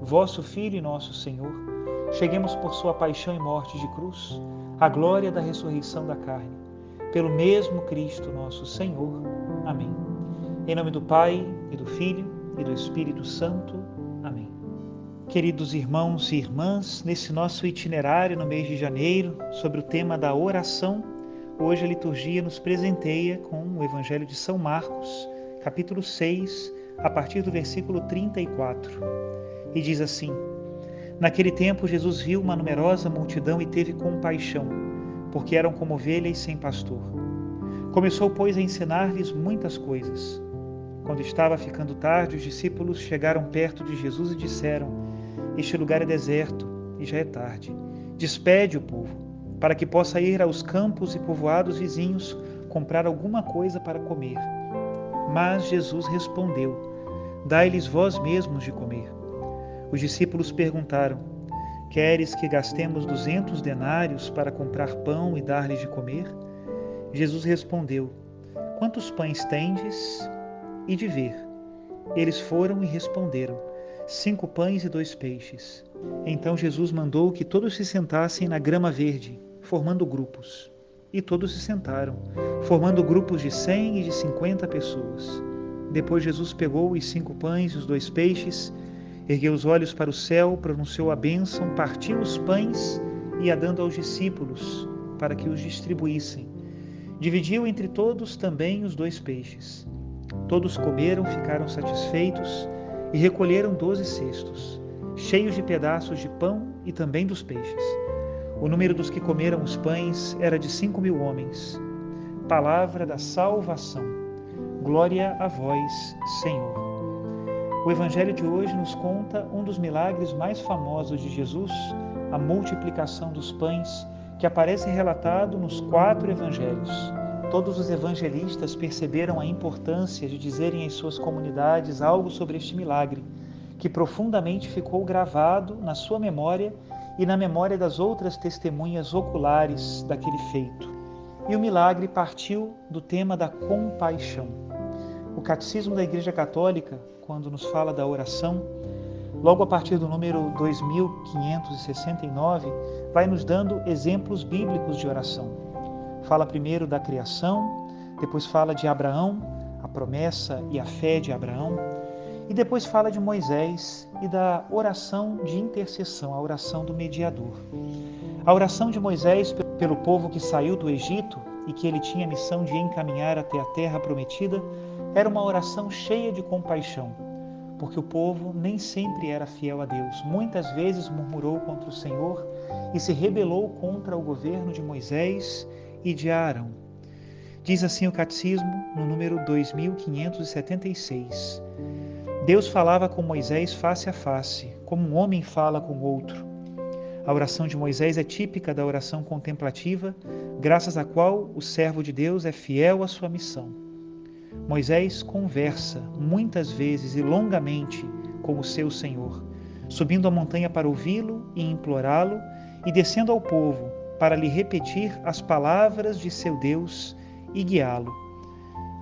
[0.00, 1.52] vosso Filho e nosso Senhor,
[2.12, 4.40] cheguemos por sua paixão e morte de cruz
[4.80, 6.50] à glória da ressurreição da carne,
[7.12, 9.22] pelo mesmo Cristo nosso Senhor.
[9.66, 9.94] Amém.
[10.66, 12.24] Em nome do Pai, e do Filho,
[12.58, 13.74] e do Espírito Santo.
[14.22, 14.48] Amém.
[15.28, 20.34] Queridos irmãos e irmãs, nesse nosso itinerário no mês de janeiro, sobre o tema da
[20.34, 21.04] oração,
[21.58, 25.28] hoje a liturgia nos presenteia com o Evangelho de São Marcos,
[25.62, 29.20] capítulo 6, a partir do versículo 34
[29.74, 30.32] e diz assim:
[31.18, 34.66] Naquele tempo Jesus viu uma numerosa multidão e teve compaixão,
[35.30, 37.00] porque eram como ovelhas sem pastor.
[37.92, 40.40] Começou, pois, a ensinar-lhes muitas coisas.
[41.04, 44.88] Quando estava ficando tarde, os discípulos chegaram perto de Jesus e disseram:
[45.56, 46.66] Este lugar é deserto
[46.98, 47.74] e já é tarde.
[48.16, 49.14] Despede o povo,
[49.58, 52.36] para que possa ir aos campos e povoados vizinhos
[52.68, 54.38] comprar alguma coisa para comer.
[55.32, 56.76] Mas Jesus respondeu:
[57.44, 59.19] Dai-lhes vós mesmos de comer.
[59.92, 61.18] Os discípulos perguntaram:
[61.90, 66.24] Queres que gastemos duzentos denários para comprar pão e dar-lhes de comer?
[67.12, 68.12] Jesus respondeu:
[68.78, 70.28] Quantos pães tendes?
[70.86, 71.34] E de ver.
[72.14, 73.58] Eles foram e responderam:
[74.06, 75.84] Cinco pães e dois peixes.
[76.24, 80.70] Então Jesus mandou que todos se sentassem na grama verde, formando grupos.
[81.12, 82.16] E todos se sentaram,
[82.62, 85.42] formando grupos de cem e de cinquenta pessoas.
[85.90, 88.72] Depois Jesus pegou os cinco pães e os dois peixes
[89.28, 93.00] Ergueu os olhos para o céu, pronunciou a bênção, partiu os pães
[93.40, 94.88] e a dando aos discípulos
[95.18, 96.48] para que os distribuíssem.
[97.20, 99.86] Dividiu entre todos também os dois peixes.
[100.48, 102.68] Todos comeram, ficaram satisfeitos
[103.12, 104.80] e recolheram doze cestos,
[105.16, 107.84] cheios de pedaços de pão e também dos peixes.
[108.60, 111.80] O número dos que comeram os pães era de cinco mil homens.
[112.48, 114.04] Palavra da salvação.
[114.82, 116.89] Glória a vós, Senhor.
[117.82, 121.72] O Evangelho de hoje nos conta um dos milagres mais famosos de Jesus,
[122.30, 124.06] a multiplicação dos pães,
[124.38, 126.90] que aparece relatado nos quatro evangelhos.
[127.50, 133.24] Todos os evangelistas perceberam a importância de dizerem em suas comunidades algo sobre este milagre,
[133.78, 136.74] que profundamente ficou gravado na sua memória
[137.18, 140.86] e na memória das outras testemunhas oculares daquele feito.
[141.48, 144.69] E o milagre partiu do tema da compaixão.
[145.36, 146.98] O Catecismo da Igreja Católica
[147.30, 148.60] quando nos fala da oração,
[149.40, 152.66] logo a partir do número 2569,
[153.14, 155.48] vai nos dando exemplos bíblicos de oração.
[156.24, 157.86] Fala primeiro da criação,
[158.20, 159.40] depois fala de Abraão,
[159.80, 161.76] a promessa e a fé de Abraão,
[162.48, 167.52] e depois fala de Moisés e da oração de intercessão, a oração do mediador.
[168.44, 171.38] A oração de Moisés pelo povo que saiu do Egito
[171.68, 174.60] e que ele tinha a missão de encaminhar até a terra prometida
[175.14, 177.14] era uma oração cheia de compaixão,
[177.78, 180.22] porque o povo nem sempre era fiel a Deus.
[180.24, 182.46] Muitas vezes murmurou contra o Senhor
[182.94, 185.66] e se rebelou contra o governo de Moisés
[186.04, 186.70] e de Arão.
[187.64, 191.60] Diz assim o catecismo no número 2576.
[192.46, 196.48] Deus falava com Moisés face a face, como um homem fala com outro.
[197.26, 200.16] A oração de Moisés é típica da oração contemplativa,
[200.60, 203.89] graças à qual o servo de Deus é fiel à sua missão.
[204.70, 208.08] Moisés conversa muitas vezes e longamente
[208.40, 209.42] com o seu Senhor,
[209.88, 212.38] subindo a montanha para ouvi-lo e implorá-lo,
[212.86, 217.16] e descendo ao povo para lhe repetir as palavras de seu Deus
[217.52, 218.14] e guiá-lo.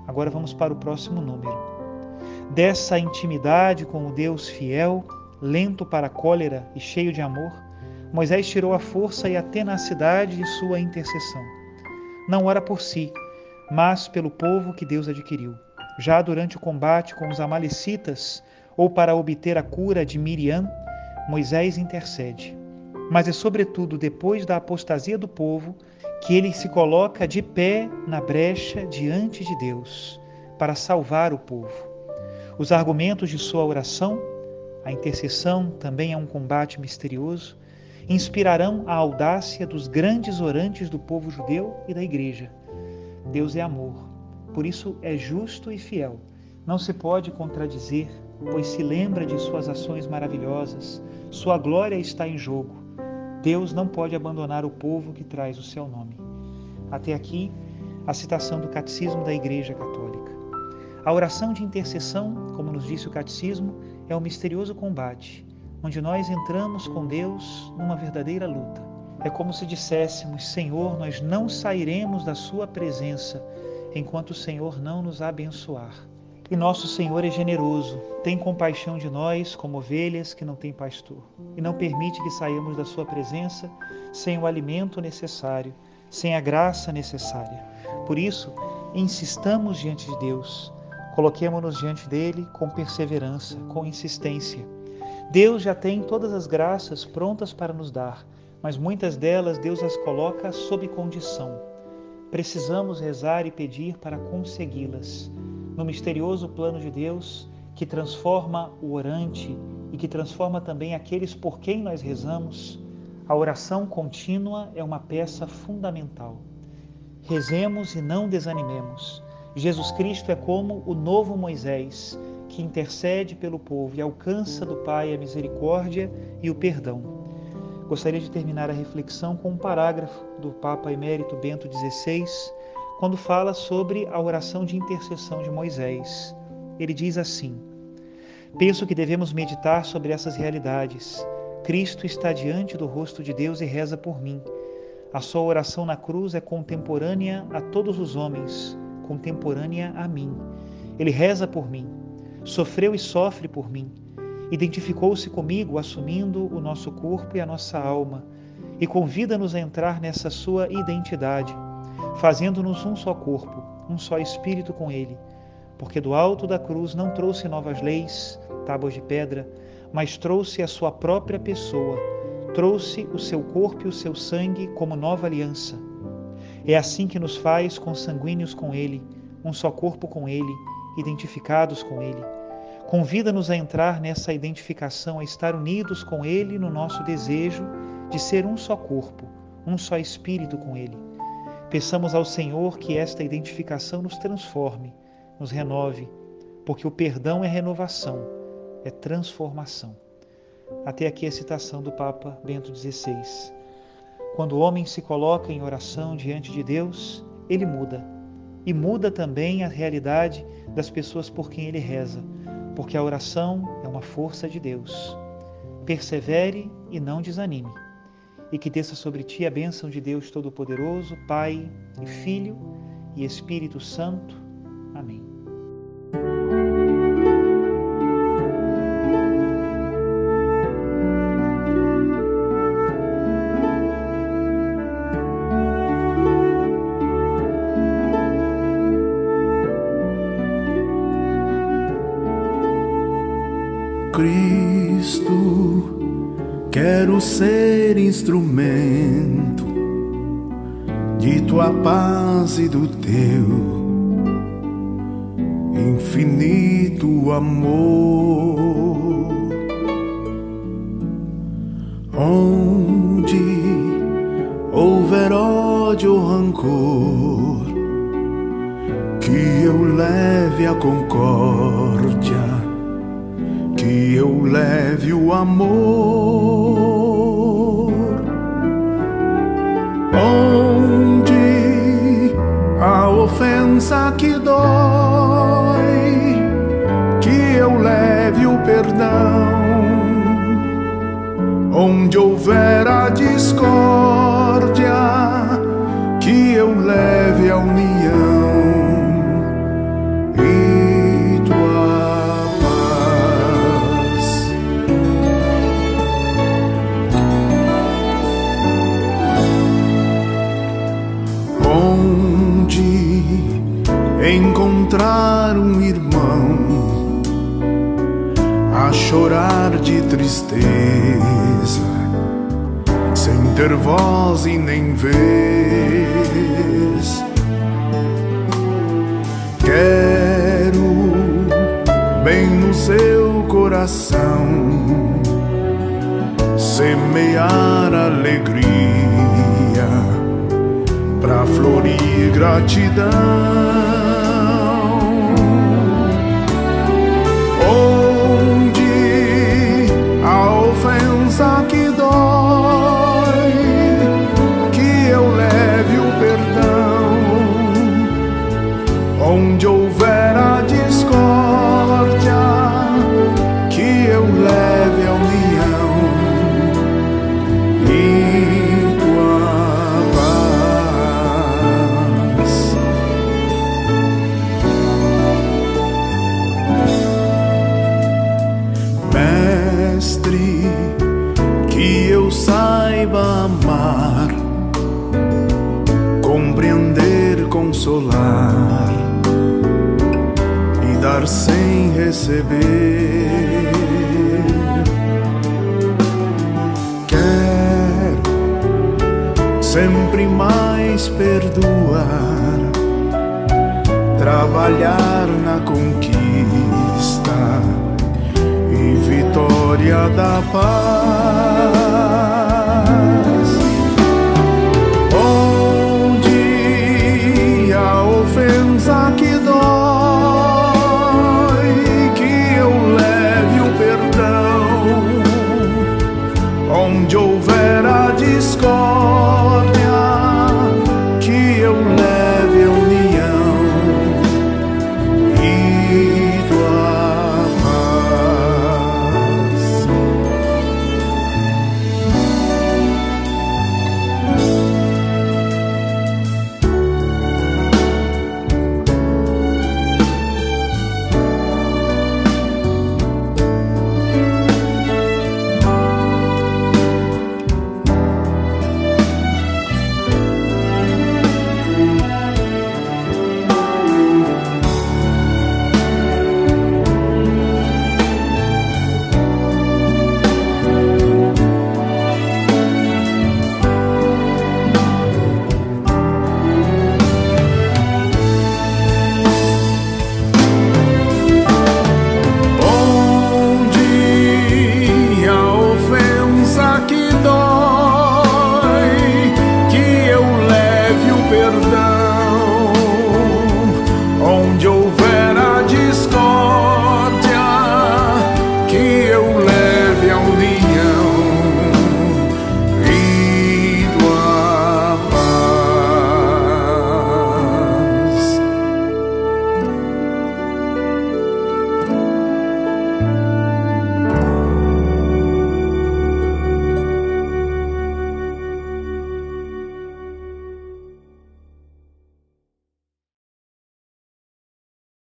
[0.07, 1.59] Agora vamos para o próximo número.
[2.55, 5.05] Dessa intimidade com o Deus fiel,
[5.39, 7.53] lento para a cólera e cheio de amor,
[8.11, 11.43] Moisés tirou a força e a tenacidade de sua intercessão.
[12.27, 13.13] Não ora por si,
[13.71, 15.55] mas pelo povo que Deus adquiriu.
[15.99, 18.43] Já durante o combate com os Amalecitas,
[18.77, 20.71] ou para obter a cura de Miriam,
[21.29, 22.57] Moisés intercede.
[23.11, 25.77] Mas é sobretudo depois da apostasia do povo
[26.21, 30.21] que ele se coloca de pé na brecha diante de Deus
[30.59, 31.89] para salvar o povo.
[32.59, 34.21] Os argumentos de sua oração,
[34.85, 37.57] a intercessão também é um combate misterioso,
[38.09, 42.51] inspirarão a audácia dos grandes orantes do povo judeu e da igreja.
[43.29, 43.95] Deus é amor,
[44.55, 46.21] por isso é justo e fiel.
[46.67, 48.09] Não se pode contradizer,
[48.51, 52.75] pois se lembra de suas ações maravilhosas, sua glória está em jogo.
[53.43, 56.17] Deus não pode abandonar o povo que traz o seu nome.
[56.91, 57.53] Até aqui,
[58.07, 60.33] a citação do Catecismo da Igreja Católica.
[61.05, 63.75] A oração de intercessão, como nos disse o Catecismo,
[64.09, 65.47] é um misterioso combate
[65.83, 68.88] onde nós entramos com Deus numa verdadeira luta.
[69.25, 73.43] É como se disséssemos: Senhor, nós não sairemos da Sua presença
[73.95, 75.95] enquanto o Senhor não nos abençoar.
[76.51, 81.23] E nosso Senhor é generoso, tem compaixão de nós como ovelhas que não têm pastor,
[81.57, 83.71] e não permite que saiamos da Sua presença
[84.13, 85.75] sem o alimento necessário,
[86.09, 87.63] sem a graça necessária.
[88.07, 88.51] Por isso,
[88.95, 90.73] insistamos diante de Deus,
[91.15, 94.65] coloquemo-nos diante dele com perseverança, com insistência
[95.31, 98.27] Deus já tem todas as graças prontas para nos dar,
[98.63, 101.61] mas muitas delas Deus as coloca sob condição.
[102.31, 105.31] Precisamos rezar e pedir para consegui-las.
[105.77, 109.57] No misterioso plano de Deus, que transforma o orante
[109.93, 112.79] e que transforma também aqueles por quem nós rezamos,
[113.29, 116.41] a oração contínua é uma peça fundamental.
[117.23, 119.23] Rezemos e não desanimemos.
[119.55, 122.19] Jesus Cristo é como o novo Moisés,
[122.49, 126.11] que intercede pelo povo e alcança do Pai a misericórdia
[126.43, 127.18] e o perdão.
[127.89, 132.25] Gostaria de terminar a reflexão com um parágrafo do Papa Emérito Bento XVI,
[132.99, 136.37] quando fala sobre a oração de intercessão de Moisés.
[136.79, 137.59] Ele diz assim:
[138.59, 141.27] Penso que devemos meditar sobre essas realidades.
[141.65, 144.43] Cristo está diante do rosto de Deus e reza por mim.
[145.13, 150.37] A sua oração na cruz é contemporânea a todos os homens, contemporânea a mim.
[150.99, 151.99] Ele reza por mim
[152.49, 153.91] sofreu e sofre por mim.
[154.51, 158.25] Identificou-se comigo, assumindo o nosso corpo e a nossa alma,
[158.81, 161.55] e convida-nos a entrar nessa sua identidade,
[162.17, 165.19] fazendo-nos um só corpo, um só espírito com Ele.
[165.77, 169.47] Porque do alto da cruz não trouxe novas leis, tábuas de pedra,
[169.93, 171.99] mas trouxe a sua própria pessoa,
[172.55, 175.79] trouxe o seu corpo e o seu sangue como nova aliança.
[176.65, 179.03] É assim que nos faz consanguíneos com Ele,
[179.45, 180.53] um só corpo com Ele,
[180.97, 182.38] identificados com Ele
[182.89, 187.63] Convida-nos a entrar nessa identificação, a estar unidos com Ele no nosso desejo
[188.09, 189.27] de ser um só corpo,
[189.67, 190.97] um só espírito com Ele.
[191.69, 194.95] Peçamos ao Senhor que esta identificação nos transforme,
[195.39, 196.09] nos renove,
[196.65, 198.27] porque o perdão é renovação,
[198.83, 199.95] é transformação.
[200.87, 203.53] Até aqui a citação do Papa Bento XVI.
[204.35, 208.03] Quando o homem se coloca em oração diante de Deus, ele muda.
[208.65, 210.43] E muda também a realidade
[210.75, 212.25] das pessoas por quem ele reza
[212.79, 215.19] porque a oração é uma força de Deus.
[215.85, 217.69] Persevere e não desanime,
[218.53, 221.69] e que desça sobre ti a bênção de Deus Todo-Poderoso, Pai
[222.01, 222.57] e Filho
[223.17, 224.41] e Espírito Santo.
[224.95, 225.28] Amém.
[246.71, 249.65] Quero ser instrumento
[251.19, 253.47] de tua paz e do teu
[255.75, 258.59] infinito amor.
[262.17, 263.43] Onde
[264.73, 267.67] houver ódio ou rancor,
[269.21, 272.68] que eu leve a concórdia
[273.89, 275.89] que eu leve o amor.
[280.13, 281.35] Onde
[282.79, 286.37] a ofensa que dói,
[287.23, 289.49] que eu leve o perdão.
[291.81, 293.78] onde houver a discórdia,
[319.09, 320.61] chorar de tristeza,
[323.15, 325.15] sem ter voz e nem vez.
[329.65, 331.15] Quero
[332.23, 334.47] bem no seu coração
[336.59, 338.69] semear alegria
[341.23, 344.08] pra florir gratidão.
[399.79, 402.59] Sempre mais perdoar,
[404.19, 407.31] trabalhar na conquista
[408.73, 411.88] e vitória da paz.